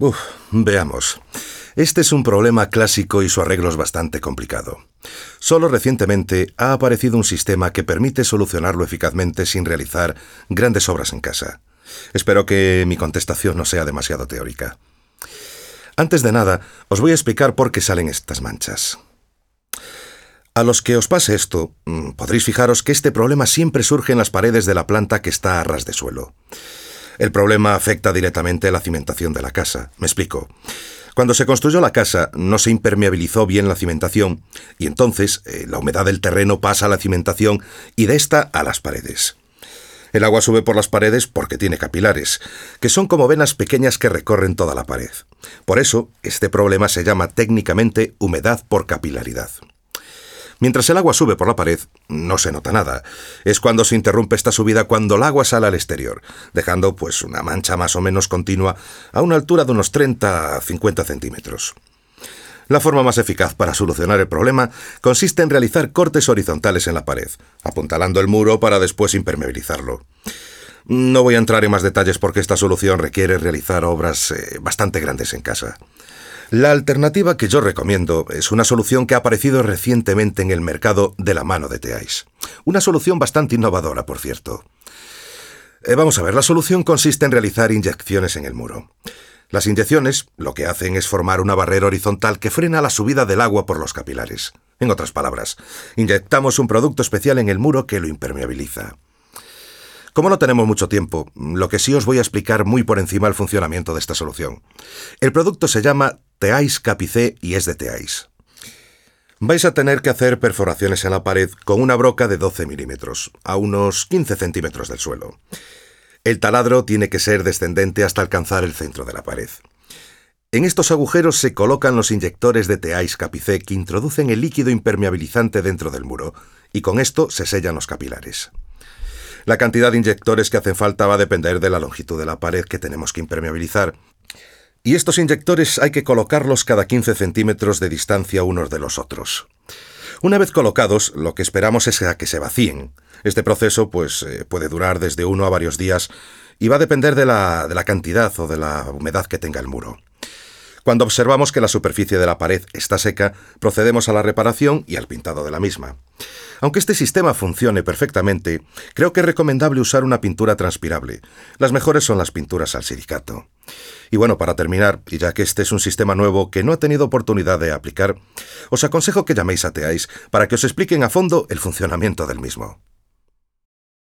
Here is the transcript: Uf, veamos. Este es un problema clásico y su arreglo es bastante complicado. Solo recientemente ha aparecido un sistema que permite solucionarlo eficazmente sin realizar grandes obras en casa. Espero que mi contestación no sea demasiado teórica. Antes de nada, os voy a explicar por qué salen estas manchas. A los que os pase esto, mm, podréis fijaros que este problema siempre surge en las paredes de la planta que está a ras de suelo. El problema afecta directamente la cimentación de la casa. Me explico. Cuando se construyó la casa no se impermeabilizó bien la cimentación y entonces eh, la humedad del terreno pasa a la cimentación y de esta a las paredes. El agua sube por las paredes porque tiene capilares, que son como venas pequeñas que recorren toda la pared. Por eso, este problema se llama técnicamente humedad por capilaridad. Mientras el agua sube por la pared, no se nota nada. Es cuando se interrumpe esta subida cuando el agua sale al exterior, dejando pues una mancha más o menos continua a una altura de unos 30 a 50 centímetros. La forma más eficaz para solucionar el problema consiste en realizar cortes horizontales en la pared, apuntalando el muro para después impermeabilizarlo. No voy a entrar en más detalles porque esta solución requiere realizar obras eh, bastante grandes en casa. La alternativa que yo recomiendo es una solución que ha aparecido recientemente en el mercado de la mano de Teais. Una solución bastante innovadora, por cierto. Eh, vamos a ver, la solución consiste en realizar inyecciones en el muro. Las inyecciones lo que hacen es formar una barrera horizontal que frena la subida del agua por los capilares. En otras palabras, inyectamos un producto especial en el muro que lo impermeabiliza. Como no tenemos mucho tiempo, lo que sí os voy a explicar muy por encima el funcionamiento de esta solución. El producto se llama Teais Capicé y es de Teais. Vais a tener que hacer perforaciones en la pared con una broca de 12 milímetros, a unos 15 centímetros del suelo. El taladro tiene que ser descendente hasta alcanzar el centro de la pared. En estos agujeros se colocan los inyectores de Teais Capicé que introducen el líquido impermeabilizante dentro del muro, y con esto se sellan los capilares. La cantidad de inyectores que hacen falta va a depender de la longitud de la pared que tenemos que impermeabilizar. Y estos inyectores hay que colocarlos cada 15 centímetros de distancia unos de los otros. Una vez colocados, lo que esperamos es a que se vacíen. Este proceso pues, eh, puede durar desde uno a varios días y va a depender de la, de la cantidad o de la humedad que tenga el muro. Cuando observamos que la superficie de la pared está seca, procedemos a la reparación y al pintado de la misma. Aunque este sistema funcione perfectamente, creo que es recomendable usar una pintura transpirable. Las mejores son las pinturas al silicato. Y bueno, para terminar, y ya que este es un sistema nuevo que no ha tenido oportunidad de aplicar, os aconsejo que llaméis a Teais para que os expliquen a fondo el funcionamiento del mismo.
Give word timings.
Uf, 0.00 0.16
veamos. 0.50 1.20
Este 1.76 2.00
es 2.00 2.10
un 2.10 2.22
problema 2.22 2.70
clásico 2.70 3.22
y 3.22 3.28
su 3.28 3.42
arreglo 3.42 3.68
es 3.68 3.76
bastante 3.76 4.18
complicado. 4.18 4.78
Solo 5.40 5.68
recientemente 5.68 6.54
ha 6.56 6.72
aparecido 6.72 7.18
un 7.18 7.24
sistema 7.24 7.74
que 7.74 7.84
permite 7.84 8.24
solucionarlo 8.24 8.82
eficazmente 8.82 9.44
sin 9.44 9.66
realizar 9.66 10.16
grandes 10.48 10.88
obras 10.88 11.12
en 11.12 11.20
casa. 11.20 11.60
Espero 12.14 12.46
que 12.46 12.84
mi 12.86 12.96
contestación 12.96 13.58
no 13.58 13.66
sea 13.66 13.84
demasiado 13.84 14.26
teórica. 14.26 14.78
Antes 15.96 16.22
de 16.22 16.32
nada, 16.32 16.62
os 16.88 17.00
voy 17.02 17.10
a 17.10 17.14
explicar 17.14 17.54
por 17.54 17.70
qué 17.70 17.82
salen 17.82 18.08
estas 18.08 18.40
manchas. 18.40 18.98
A 20.54 20.62
los 20.62 20.80
que 20.80 20.96
os 20.96 21.08
pase 21.08 21.34
esto, 21.34 21.74
mm, 21.84 22.12
podréis 22.12 22.44
fijaros 22.44 22.82
que 22.82 22.92
este 22.92 23.12
problema 23.12 23.44
siempre 23.44 23.82
surge 23.82 24.12
en 24.12 24.18
las 24.18 24.30
paredes 24.30 24.64
de 24.64 24.72
la 24.72 24.86
planta 24.86 25.20
que 25.20 25.28
está 25.28 25.60
a 25.60 25.64
ras 25.64 25.84
de 25.84 25.92
suelo. 25.92 26.32
El 27.20 27.32
problema 27.32 27.74
afecta 27.74 28.14
directamente 28.14 28.70
la 28.70 28.80
cimentación 28.80 29.34
de 29.34 29.42
la 29.42 29.50
casa. 29.50 29.90
Me 29.98 30.06
explico. 30.06 30.48
Cuando 31.14 31.34
se 31.34 31.44
construyó 31.44 31.82
la 31.82 31.92
casa 31.92 32.30
no 32.32 32.58
se 32.58 32.70
impermeabilizó 32.70 33.46
bien 33.46 33.68
la 33.68 33.76
cimentación 33.76 34.42
y 34.78 34.86
entonces 34.86 35.42
eh, 35.44 35.66
la 35.68 35.76
humedad 35.76 36.06
del 36.06 36.22
terreno 36.22 36.62
pasa 36.62 36.86
a 36.86 36.88
la 36.88 36.96
cimentación 36.96 37.62
y 37.94 38.06
de 38.06 38.16
esta 38.16 38.40
a 38.40 38.62
las 38.62 38.80
paredes. 38.80 39.36
El 40.14 40.24
agua 40.24 40.40
sube 40.40 40.62
por 40.62 40.76
las 40.76 40.88
paredes 40.88 41.26
porque 41.26 41.58
tiene 41.58 41.76
capilares, 41.76 42.40
que 42.80 42.88
son 42.88 43.06
como 43.06 43.28
venas 43.28 43.54
pequeñas 43.54 43.98
que 43.98 44.08
recorren 44.08 44.56
toda 44.56 44.74
la 44.74 44.84
pared. 44.84 45.10
Por 45.66 45.78
eso, 45.78 46.10
este 46.22 46.48
problema 46.48 46.88
se 46.88 47.04
llama 47.04 47.28
técnicamente 47.28 48.14
humedad 48.18 48.64
por 48.66 48.86
capilaridad. 48.86 49.50
Mientras 50.60 50.88
el 50.90 50.98
agua 50.98 51.14
sube 51.14 51.36
por 51.36 51.48
la 51.48 51.56
pared, 51.56 51.80
no 52.08 52.36
se 52.36 52.52
nota 52.52 52.70
nada. 52.70 53.02
Es 53.44 53.60
cuando 53.60 53.84
se 53.84 53.96
interrumpe 53.96 54.36
esta 54.36 54.52
subida 54.52 54.84
cuando 54.84 55.16
el 55.16 55.22
agua 55.22 55.44
sale 55.44 55.66
al 55.66 55.74
exterior, 55.74 56.22
dejando 56.52 56.94
pues 56.94 57.22
una 57.22 57.42
mancha 57.42 57.78
más 57.78 57.96
o 57.96 58.02
menos 58.02 58.28
continua 58.28 58.76
a 59.12 59.22
una 59.22 59.36
altura 59.36 59.64
de 59.64 59.72
unos 59.72 59.90
30 59.90 60.56
a 60.56 60.60
50 60.60 61.04
centímetros. 61.04 61.74
La 62.68 62.78
forma 62.78 63.02
más 63.02 63.18
eficaz 63.18 63.54
para 63.54 63.74
solucionar 63.74 64.20
el 64.20 64.28
problema 64.28 64.70
consiste 65.00 65.42
en 65.42 65.50
realizar 65.50 65.92
cortes 65.92 66.28
horizontales 66.28 66.86
en 66.86 66.94
la 66.94 67.04
pared, 67.04 67.28
apuntalando 67.64 68.20
el 68.20 68.28
muro 68.28 68.60
para 68.60 68.78
después 68.78 69.14
impermeabilizarlo. 69.14 70.04
No 70.84 71.22
voy 71.22 71.36
a 71.36 71.38
entrar 71.38 71.64
en 71.64 71.70
más 71.70 71.82
detalles 71.82 72.18
porque 72.18 72.40
esta 72.40 72.56
solución 72.56 72.98
requiere 72.98 73.38
realizar 73.38 73.84
obras 73.84 74.30
eh, 74.30 74.58
bastante 74.60 75.00
grandes 75.00 75.34
en 75.34 75.40
casa. 75.40 75.78
La 76.50 76.72
alternativa 76.72 77.36
que 77.36 77.46
yo 77.46 77.60
recomiendo 77.60 78.26
es 78.30 78.50
una 78.50 78.64
solución 78.64 79.06
que 79.06 79.14
ha 79.14 79.18
aparecido 79.18 79.62
recientemente 79.62 80.42
en 80.42 80.50
el 80.50 80.60
mercado 80.60 81.14
de 81.16 81.32
la 81.32 81.44
mano 81.44 81.68
de 81.68 81.78
Teais. 81.78 82.26
Una 82.64 82.80
solución 82.80 83.20
bastante 83.20 83.54
innovadora, 83.54 84.04
por 84.04 84.18
cierto. 84.18 84.64
Eh, 85.84 85.94
vamos 85.94 86.18
a 86.18 86.22
ver, 86.22 86.34
la 86.34 86.42
solución 86.42 86.82
consiste 86.82 87.24
en 87.24 87.30
realizar 87.30 87.70
inyecciones 87.70 88.34
en 88.34 88.46
el 88.46 88.54
muro. 88.54 88.90
Las 89.48 89.68
inyecciones 89.68 90.26
lo 90.36 90.52
que 90.52 90.66
hacen 90.66 90.96
es 90.96 91.06
formar 91.06 91.40
una 91.40 91.54
barrera 91.54 91.86
horizontal 91.86 92.40
que 92.40 92.50
frena 92.50 92.82
la 92.82 92.90
subida 92.90 93.26
del 93.26 93.42
agua 93.42 93.64
por 93.64 93.78
los 93.78 93.92
capilares. 93.92 94.52
En 94.80 94.90
otras 94.90 95.12
palabras, 95.12 95.56
inyectamos 95.94 96.58
un 96.58 96.66
producto 96.66 97.02
especial 97.02 97.38
en 97.38 97.48
el 97.48 97.60
muro 97.60 97.86
que 97.86 98.00
lo 98.00 98.08
impermeabiliza. 98.08 98.96
Como 100.12 100.28
no 100.28 100.38
tenemos 100.40 100.66
mucho 100.66 100.88
tiempo, 100.88 101.30
lo 101.36 101.68
que 101.68 101.78
sí 101.78 101.94
os 101.94 102.06
voy 102.06 102.18
a 102.18 102.22
explicar 102.22 102.64
muy 102.64 102.82
por 102.82 102.98
encima 102.98 103.28
el 103.28 103.34
funcionamiento 103.34 103.94
de 103.94 104.00
esta 104.00 104.16
solución. 104.16 104.64
El 105.20 105.30
producto 105.30 105.68
se 105.68 105.82
llama 105.82 106.18
Teais 106.40 106.80
Capicé 106.80 107.36
y 107.42 107.52
es 107.52 107.66
de 107.66 107.74
Teais. 107.74 108.30
Vais 109.40 109.62
a 109.66 109.74
tener 109.74 110.00
que 110.00 110.08
hacer 110.08 110.40
perforaciones 110.40 111.04
en 111.04 111.10
la 111.10 111.22
pared 111.22 111.50
con 111.66 111.82
una 111.82 111.96
broca 111.96 112.28
de 112.28 112.38
12 112.38 112.64
milímetros, 112.64 113.30
a 113.44 113.56
unos 113.56 114.06
15 114.06 114.36
centímetros 114.36 114.88
del 114.88 114.98
suelo. 114.98 115.38
El 116.24 116.40
taladro 116.40 116.86
tiene 116.86 117.10
que 117.10 117.18
ser 117.18 117.44
descendente 117.44 118.04
hasta 118.04 118.22
alcanzar 118.22 118.64
el 118.64 118.72
centro 118.72 119.04
de 119.04 119.12
la 119.12 119.22
pared. 119.22 119.50
En 120.50 120.64
estos 120.64 120.90
agujeros 120.90 121.36
se 121.36 121.52
colocan 121.52 121.94
los 121.94 122.10
inyectores 122.10 122.68
de 122.68 122.78
Teais 122.78 123.18
Capicé 123.18 123.58
que 123.58 123.74
introducen 123.74 124.30
el 124.30 124.40
líquido 124.40 124.70
impermeabilizante 124.70 125.60
dentro 125.60 125.90
del 125.90 126.06
muro, 126.06 126.32
y 126.72 126.80
con 126.80 127.00
esto 127.00 127.28
se 127.28 127.44
sellan 127.44 127.74
los 127.74 127.86
capilares. 127.86 128.50
La 129.44 129.58
cantidad 129.58 129.92
de 129.92 129.98
inyectores 129.98 130.48
que 130.48 130.56
hacen 130.56 130.74
falta 130.74 131.06
va 131.06 131.16
a 131.16 131.18
depender 131.18 131.60
de 131.60 131.68
la 131.68 131.80
longitud 131.80 132.18
de 132.18 132.24
la 132.24 132.40
pared 132.40 132.64
que 132.64 132.78
tenemos 132.78 133.12
que 133.12 133.20
impermeabilizar. 133.20 133.92
Y 134.82 134.94
estos 134.94 135.18
inyectores 135.18 135.78
hay 135.78 135.90
que 135.90 136.04
colocarlos 136.04 136.64
cada 136.64 136.86
15 136.86 137.14
centímetros 137.14 137.80
de 137.80 137.90
distancia 137.90 138.42
unos 138.44 138.70
de 138.70 138.78
los 138.78 138.98
otros. 138.98 139.46
Una 140.22 140.38
vez 140.38 140.52
colocados, 140.52 141.12
lo 141.14 141.34
que 141.34 141.42
esperamos 141.42 141.86
es 141.86 142.00
a 142.02 142.16
que 142.16 142.26
se 142.26 142.38
vacíen. 142.38 142.92
Este 143.22 143.42
proceso 143.42 143.90
pues, 143.90 144.22
eh, 144.22 144.46
puede 144.46 144.68
durar 144.68 144.98
desde 144.98 145.26
uno 145.26 145.44
a 145.44 145.50
varios 145.50 145.76
días 145.76 146.08
y 146.58 146.68
va 146.68 146.76
a 146.76 146.80
depender 146.80 147.14
de 147.14 147.26
la, 147.26 147.68
de 147.68 147.74
la 147.74 147.84
cantidad 147.84 148.32
o 148.40 148.46
de 148.46 148.56
la 148.56 148.86
humedad 148.90 149.26
que 149.26 149.38
tenga 149.38 149.60
el 149.60 149.68
muro. 149.68 149.98
Cuando 150.82 151.04
observamos 151.04 151.52
que 151.52 151.60
la 151.60 151.68
superficie 151.68 152.18
de 152.18 152.26
la 152.26 152.38
pared 152.38 152.62
está 152.72 152.96
seca, 152.96 153.34
procedemos 153.58 154.08
a 154.08 154.14
la 154.14 154.22
reparación 154.22 154.84
y 154.86 154.96
al 154.96 155.06
pintado 155.06 155.44
de 155.44 155.50
la 155.50 155.60
misma. 155.60 155.96
Aunque 156.60 156.78
este 156.78 156.94
sistema 156.94 157.34
funcione 157.34 157.82
perfectamente, 157.82 158.62
creo 158.94 159.12
que 159.12 159.20
es 159.20 159.26
recomendable 159.26 159.80
usar 159.80 160.04
una 160.04 160.20
pintura 160.20 160.56
transpirable. 160.56 161.20
Las 161.58 161.72
mejores 161.72 162.04
son 162.04 162.18
las 162.18 162.30
pinturas 162.30 162.74
al 162.74 162.84
silicato. 162.84 163.46
Y 164.10 164.16
bueno, 164.16 164.38
para 164.38 164.56
terminar, 164.56 165.02
y 165.08 165.18
ya 165.18 165.32
que 165.32 165.42
este 165.42 165.62
es 165.62 165.72
un 165.72 165.80
sistema 165.80 166.14
nuevo 166.14 166.50
que 166.50 166.64
no 166.64 166.72
ha 166.72 166.78
tenido 166.78 167.04
oportunidad 167.04 167.60
de 167.60 167.70
aplicar, 167.70 168.16
os 168.70 168.82
aconsejo 168.82 169.24
que 169.24 169.34
llaméis 169.34 169.64
a 169.64 169.72
Teais 169.72 170.08
para 170.30 170.48
que 170.48 170.56
os 170.56 170.64
expliquen 170.64 171.04
a 171.04 171.10
fondo 171.10 171.46
el 171.48 171.58
funcionamiento 171.58 172.26
del 172.26 172.40
mismo. 172.40 172.89